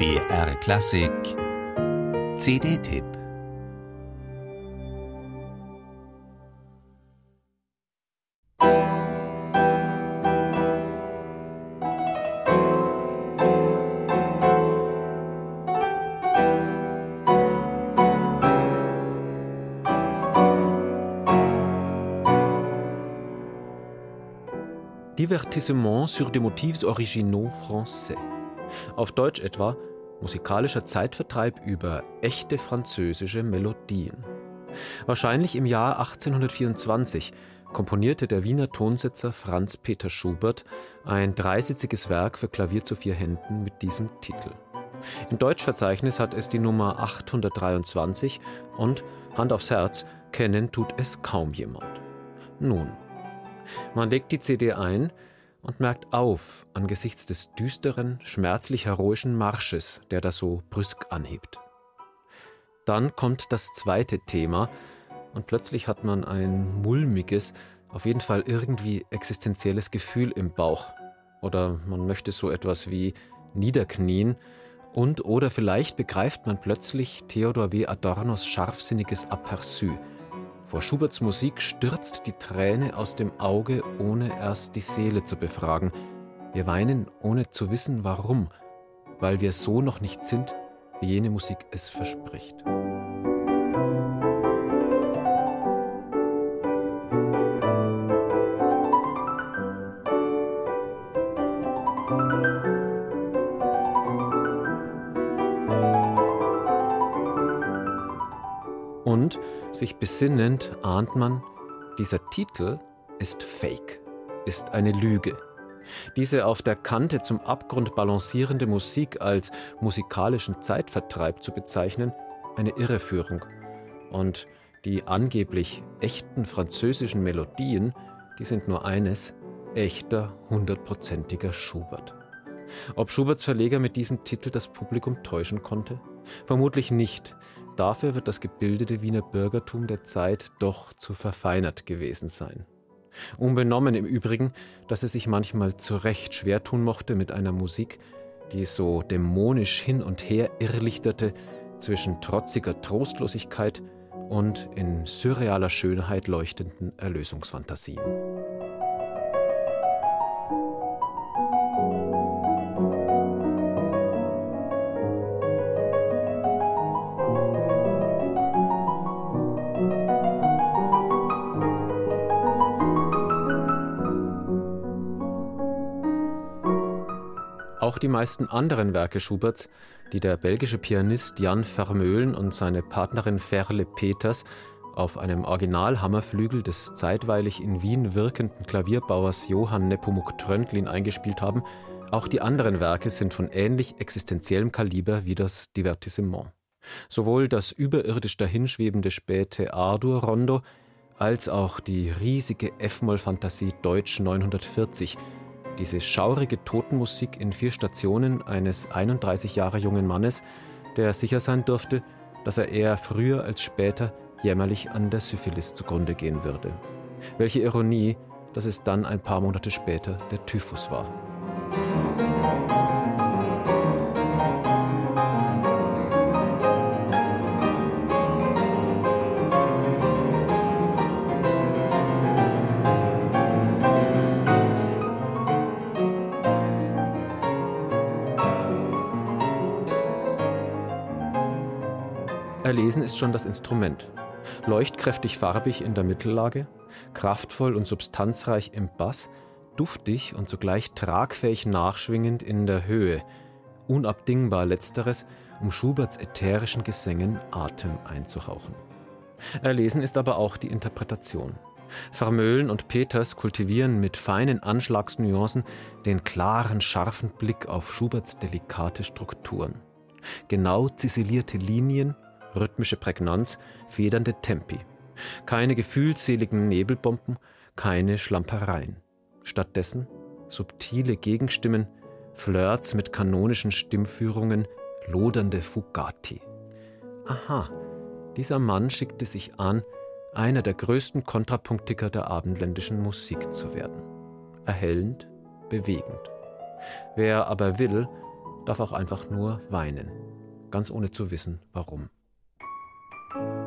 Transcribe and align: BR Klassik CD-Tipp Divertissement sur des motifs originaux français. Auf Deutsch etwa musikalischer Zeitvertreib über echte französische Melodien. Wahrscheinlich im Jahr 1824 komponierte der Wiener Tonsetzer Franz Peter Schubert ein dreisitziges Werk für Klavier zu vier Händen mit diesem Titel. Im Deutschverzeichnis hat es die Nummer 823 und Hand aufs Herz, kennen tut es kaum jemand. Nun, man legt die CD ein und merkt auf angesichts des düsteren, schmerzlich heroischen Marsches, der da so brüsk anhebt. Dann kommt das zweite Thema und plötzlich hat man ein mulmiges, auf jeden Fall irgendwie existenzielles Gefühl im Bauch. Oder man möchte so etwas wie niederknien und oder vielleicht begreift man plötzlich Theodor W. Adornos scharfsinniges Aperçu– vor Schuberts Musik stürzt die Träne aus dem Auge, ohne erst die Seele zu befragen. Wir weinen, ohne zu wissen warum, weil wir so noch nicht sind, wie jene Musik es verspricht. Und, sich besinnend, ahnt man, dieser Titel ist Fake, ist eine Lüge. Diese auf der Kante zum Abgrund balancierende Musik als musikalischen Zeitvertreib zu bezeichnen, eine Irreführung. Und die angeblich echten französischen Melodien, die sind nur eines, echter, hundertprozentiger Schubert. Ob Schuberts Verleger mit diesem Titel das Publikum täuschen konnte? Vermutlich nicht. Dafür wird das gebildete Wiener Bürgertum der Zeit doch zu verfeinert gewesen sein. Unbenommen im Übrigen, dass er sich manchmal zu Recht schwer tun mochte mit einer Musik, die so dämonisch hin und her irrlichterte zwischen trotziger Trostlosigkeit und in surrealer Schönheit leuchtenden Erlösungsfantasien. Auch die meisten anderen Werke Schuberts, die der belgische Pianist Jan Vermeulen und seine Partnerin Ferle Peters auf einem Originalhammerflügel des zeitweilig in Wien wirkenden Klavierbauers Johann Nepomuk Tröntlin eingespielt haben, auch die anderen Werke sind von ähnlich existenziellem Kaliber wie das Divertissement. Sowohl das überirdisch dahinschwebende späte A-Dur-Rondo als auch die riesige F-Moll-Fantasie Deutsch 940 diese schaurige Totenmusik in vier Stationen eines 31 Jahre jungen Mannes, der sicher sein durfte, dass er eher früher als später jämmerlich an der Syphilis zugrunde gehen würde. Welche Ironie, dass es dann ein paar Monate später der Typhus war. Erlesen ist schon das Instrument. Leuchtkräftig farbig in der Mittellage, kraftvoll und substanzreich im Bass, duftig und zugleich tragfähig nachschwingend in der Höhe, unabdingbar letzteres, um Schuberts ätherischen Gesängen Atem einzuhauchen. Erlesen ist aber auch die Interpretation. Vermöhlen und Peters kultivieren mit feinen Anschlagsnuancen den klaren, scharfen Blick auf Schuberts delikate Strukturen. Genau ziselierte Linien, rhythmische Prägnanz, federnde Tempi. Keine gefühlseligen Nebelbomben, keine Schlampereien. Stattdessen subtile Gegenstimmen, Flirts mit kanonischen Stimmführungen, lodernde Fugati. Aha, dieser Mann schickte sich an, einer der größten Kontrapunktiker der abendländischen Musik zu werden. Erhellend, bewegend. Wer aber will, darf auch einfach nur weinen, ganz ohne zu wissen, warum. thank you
BR 0.00 0.58
Klassik 0.60 1.12
CD-Tipp 2.38 3.04
Divertissement 25.18 26.06
sur 26.06 26.30
des 26.30 26.38
motifs 26.38 26.84
originaux 26.84 27.50
français. 27.64 28.16
Auf 28.96 29.12
Deutsch 29.12 29.40
etwa 29.40 29.76
musikalischer 30.20 30.84
Zeitvertreib 30.84 31.60
über 31.66 32.02
echte 32.20 32.58
französische 32.58 33.42
Melodien. 33.42 34.24
Wahrscheinlich 35.06 35.56
im 35.56 35.66
Jahr 35.66 35.98
1824 35.98 37.32
komponierte 37.72 38.26
der 38.26 38.44
Wiener 38.44 38.70
Tonsetzer 38.70 39.32
Franz 39.32 39.76
Peter 39.76 40.10
Schubert 40.10 40.64
ein 41.04 41.34
dreisitziges 41.34 42.08
Werk 42.08 42.38
für 42.38 42.48
Klavier 42.48 42.84
zu 42.84 42.96
vier 42.96 43.14
Händen 43.14 43.62
mit 43.62 43.82
diesem 43.82 44.08
Titel. 44.20 44.50
Im 45.30 45.38
Deutschverzeichnis 45.38 46.20
hat 46.20 46.34
es 46.34 46.48
die 46.48 46.58
Nummer 46.58 47.00
823 47.00 48.40
und 48.76 49.04
Hand 49.36 49.52
aufs 49.52 49.70
Herz, 49.70 50.04
kennen 50.32 50.70
tut 50.72 50.88
es 50.98 51.22
kaum 51.22 51.52
jemand. 51.52 52.00
Nun, 52.58 52.92
man 53.94 54.10
legt 54.10 54.32
die 54.32 54.38
CD 54.38 54.72
ein 54.72 55.12
und 55.62 55.80
merkt 55.80 56.12
auf 56.12 56.66
angesichts 56.74 57.26
des 57.26 57.52
düsteren, 57.54 58.18
schmerzlich 58.22 58.86
heroischen 58.86 59.36
Marsches, 59.36 60.00
der 60.10 60.20
da 60.20 60.32
so 60.32 60.62
brüsk 60.70 61.06
anhebt. 61.10 61.58
Dann 62.86 63.14
kommt 63.14 63.52
das 63.52 63.66
zweite 63.72 64.18
Thema 64.26 64.70
und 65.34 65.46
plötzlich 65.46 65.88
hat 65.88 66.04
man 66.04 66.24
ein 66.24 66.82
mulmiges, 66.82 67.52
auf 67.88 68.06
jeden 68.06 68.20
Fall 68.20 68.42
irgendwie 68.46 69.04
existenzielles 69.10 69.90
Gefühl 69.90 70.32
im 70.32 70.52
Bauch. 70.52 70.92
Oder 71.42 71.80
man 71.86 72.06
möchte 72.06 72.32
so 72.32 72.50
etwas 72.50 72.90
wie 72.90 73.14
niederknien 73.54 74.36
und 74.92 75.24
oder 75.24 75.50
vielleicht 75.50 75.96
begreift 75.96 76.46
man 76.46 76.60
plötzlich 76.60 77.24
Theodor 77.28 77.72
W. 77.72 77.86
Adornos 77.86 78.46
scharfsinniges 78.46 79.28
Aperçu– 79.28 79.96
vor 80.70 80.82
Schuberts 80.82 81.20
Musik 81.20 81.60
stürzt 81.60 82.28
die 82.28 82.32
Träne 82.32 82.96
aus 82.96 83.16
dem 83.16 83.32
Auge, 83.40 83.82
ohne 83.98 84.28
erst 84.38 84.76
die 84.76 84.80
Seele 84.80 85.24
zu 85.24 85.34
befragen. 85.34 85.90
Wir 86.52 86.68
weinen, 86.68 87.08
ohne 87.22 87.50
zu 87.50 87.72
wissen 87.72 88.04
warum, 88.04 88.50
weil 89.18 89.40
wir 89.40 89.52
so 89.52 89.82
noch 89.82 90.00
nicht 90.00 90.24
sind, 90.24 90.54
wie 91.00 91.06
jene 91.06 91.28
Musik 91.28 91.66
es 91.72 91.88
verspricht. 91.88 92.64
Und, 109.10 109.40
sich 109.72 109.96
besinnend, 109.96 110.70
ahnt 110.84 111.16
man, 111.16 111.42
dieser 111.98 112.30
Titel 112.30 112.78
ist 113.18 113.42
Fake, 113.42 114.00
ist 114.46 114.70
eine 114.70 114.92
Lüge. 114.92 115.36
Diese 116.16 116.46
auf 116.46 116.62
der 116.62 116.76
Kante 116.76 117.20
zum 117.20 117.40
Abgrund 117.40 117.96
balancierende 117.96 118.68
Musik 118.68 119.20
als 119.20 119.50
musikalischen 119.80 120.62
Zeitvertreib 120.62 121.42
zu 121.42 121.50
bezeichnen, 121.50 122.12
eine 122.54 122.70
Irreführung. 122.76 123.44
Und 124.12 124.46
die 124.84 125.02
angeblich 125.08 125.82
echten 125.98 126.44
französischen 126.44 127.24
Melodien, 127.24 127.92
die 128.38 128.44
sind 128.44 128.68
nur 128.68 128.84
eines, 128.84 129.34
echter, 129.74 130.38
hundertprozentiger 130.50 131.52
Schubert. 131.52 132.14
Ob 132.94 133.10
Schuberts 133.10 133.42
Verleger 133.42 133.80
mit 133.80 133.96
diesem 133.96 134.22
Titel 134.22 134.50
das 134.50 134.68
Publikum 134.68 135.24
täuschen 135.24 135.64
konnte? 135.64 136.00
Vermutlich 136.46 136.92
nicht. 136.92 137.34
Dafür 137.76 138.14
wird 138.14 138.28
das 138.28 138.40
gebildete 138.40 139.02
Wiener 139.02 139.22
Bürgertum 139.22 139.86
der 139.86 140.02
Zeit 140.02 140.50
doch 140.58 140.92
zu 140.92 141.14
verfeinert 141.14 141.86
gewesen 141.86 142.28
sein. 142.28 142.66
Unbenommen 143.38 143.94
im 143.94 144.04
Übrigen, 144.04 144.52
dass 144.88 145.02
er 145.02 145.08
sich 145.08 145.26
manchmal 145.26 145.76
zu 145.76 145.96
Recht 145.96 146.34
schwer 146.34 146.62
tun 146.62 146.82
mochte 146.82 147.14
mit 147.14 147.32
einer 147.32 147.52
Musik, 147.52 147.98
die 148.52 148.64
so 148.64 149.02
dämonisch 149.02 149.80
hin 149.80 150.02
und 150.02 150.20
her 150.22 150.50
irrlichterte 150.58 151.34
zwischen 151.78 152.20
trotziger 152.20 152.80
Trostlosigkeit 152.80 153.82
und 154.28 154.68
in 154.76 155.06
surrealer 155.06 155.70
Schönheit 155.70 156.28
leuchtenden 156.28 156.96
Erlösungsfantasien. 156.98 158.29
Auch 177.80 177.96
die 177.96 178.08
meisten 178.08 178.46
anderen 178.46 178.92
Werke 178.92 179.20
Schuberts, 179.20 179.70
die 180.12 180.20
der 180.20 180.36
belgische 180.36 180.76
Pianist 180.76 181.40
Jan 181.40 181.64
Vermeulen 181.64 182.34
und 182.34 182.52
seine 182.52 182.82
Partnerin 182.82 183.38
Ferle 183.38 183.86
Peters 183.86 184.44
auf 184.94 185.16
einem 185.16 185.44
Originalhammerflügel 185.44 186.62
des 186.62 186.92
zeitweilig 186.92 187.62
in 187.62 187.80
Wien 187.80 188.14
wirkenden 188.14 188.66
Klavierbauers 188.66 189.48
Johann 189.48 189.88
Nepomuk 189.88 190.36
Tröntlin 190.36 190.88
eingespielt 190.88 191.40
haben, 191.40 191.62
auch 192.10 192.28
die 192.28 192.42
anderen 192.42 192.80
Werke 192.80 193.08
sind 193.08 193.32
von 193.32 193.48
ähnlich 193.50 193.94
existenziellem 193.98 194.72
Kaliber 194.72 195.24
wie 195.24 195.34
das 195.34 195.72
Divertissement. 195.72 196.48
Sowohl 197.08 197.48
das 197.48 197.72
überirdisch 197.72 198.36
dahinschwebende 198.36 199.10
späte 199.10 199.72
A-Dur-Rondo 199.72 200.60
als 201.18 201.48
auch 201.48 201.80
die 201.80 202.10
riesige 202.10 202.78
F-Moll-Fantasie 202.78 203.72
Deutsch 203.80 204.20
940 204.20 205.16
diese 205.78 206.00
schaurige 206.00 206.62
Totenmusik 206.64 207.40
in 207.40 207.52
vier 207.52 207.70
Stationen 207.70 208.42
eines 208.42 208.90
31 208.90 209.56
Jahre 209.56 209.78
jungen 209.78 210.06
Mannes, 210.06 210.42
der 210.96 211.14
sicher 211.14 211.40
sein 211.40 211.64
durfte, 211.64 212.02
dass 212.44 212.58
er 212.58 212.68
eher 212.68 212.96
früher 212.96 213.44
als 213.44 213.62
später 213.62 214.12
jämmerlich 214.42 214.90
an 214.90 215.10
der 215.10 215.20
Syphilis 215.20 215.74
zugrunde 215.74 216.14
gehen 216.14 216.44
würde. 216.44 216.72
Welche 217.38 217.60
Ironie, 217.60 218.16
dass 218.54 218.64
es 218.64 218.82
dann 218.82 219.04
ein 219.04 219.20
paar 219.20 219.40
Monate 219.40 219.70
später 219.70 220.18
der 220.30 220.44
Typhus 220.46 220.90
war. 220.90 221.06
Erlesen 242.70 243.02
ist 243.02 243.18
schon 243.18 243.32
das 243.32 243.46
Instrument. 243.46 244.08
Leuchtkräftig 244.64 245.38
farbig 245.38 245.82
in 245.82 245.92
der 245.94 246.04
Mittellage, 246.04 246.68
kraftvoll 247.14 247.74
und 247.74 247.84
substanzreich 247.84 248.70
im 248.74 248.88
Bass, 248.96 249.28
duftig 249.74 250.36
und 250.36 250.48
zugleich 250.48 250.92
tragfähig 250.92 251.66
nachschwingend 251.66 252.44
in 252.44 252.68
der 252.68 252.86
Höhe, 252.86 253.24
unabdingbar 253.88 254.66
letzteres, 254.66 255.26
um 255.60 255.72
Schuberts 255.72 256.16
ätherischen 256.16 256.84
Gesängen 256.84 257.40
Atem 257.50 257.98
einzuhauchen. 258.04 258.76
Erlesen 259.62 260.00
ist 260.00 260.16
aber 260.16 260.36
auch 260.36 260.56
die 260.56 260.68
Interpretation. 260.68 261.58
Vermöhlen 262.12 262.70
und 262.70 262.86
Peters 262.86 263.34
kultivieren 263.34 263.98
mit 263.98 264.16
feinen 264.16 264.62
Anschlagsnuancen 264.62 265.64
den 266.06 266.22
klaren, 266.22 266.80
scharfen 266.80 267.30
Blick 267.36 267.66
auf 267.66 267.92
Schuberts 267.92 268.38
delikate 268.38 269.02
Strukturen. 269.02 269.74
Genau 270.46 270.88
ziselierte 270.88 271.58
Linien, 271.58 272.14
rhythmische 272.54 272.96
Prägnanz, 272.96 273.58
federnde 273.88 274.34
Tempi. 274.40 274.78
Keine 275.46 275.74
gefühlseligen 275.74 276.68
Nebelbomben, 276.68 277.38
keine 277.76 278.18
Schlampereien. 278.18 278.96
Stattdessen 279.44 280.06
subtile 280.50 281.16
Gegenstimmen, 281.16 281.86
Flirts 282.34 282.94
mit 282.94 283.12
kanonischen 283.12 283.72
Stimmführungen, 283.72 284.66
lodernde 285.06 285.62
Fugati. 285.62 286.40
Aha, 287.26 287.70
dieser 288.36 288.58
Mann 288.58 288.90
schickte 288.90 289.24
sich 289.24 289.52
an, 289.58 289.82
einer 290.34 290.62
der 290.62 290.74
größten 290.74 291.24
Kontrapunktiker 291.24 292.10
der 292.10 292.30
abendländischen 292.30 293.00
Musik 293.00 293.52
zu 293.52 293.74
werden. 293.74 294.02
Erhellend, 294.64 295.28
bewegend. 295.68 296.30
Wer 297.16 297.46
aber 297.46 297.78
will, 297.78 298.08
darf 298.66 298.80
auch 298.80 298.92
einfach 298.92 299.28
nur 299.30 299.60
weinen, 299.70 300.10
ganz 300.70 300.90
ohne 300.90 301.10
zu 301.10 301.30
wissen, 301.30 301.60
warum. 301.72 302.10
thank 303.32 303.44
you 303.44 303.59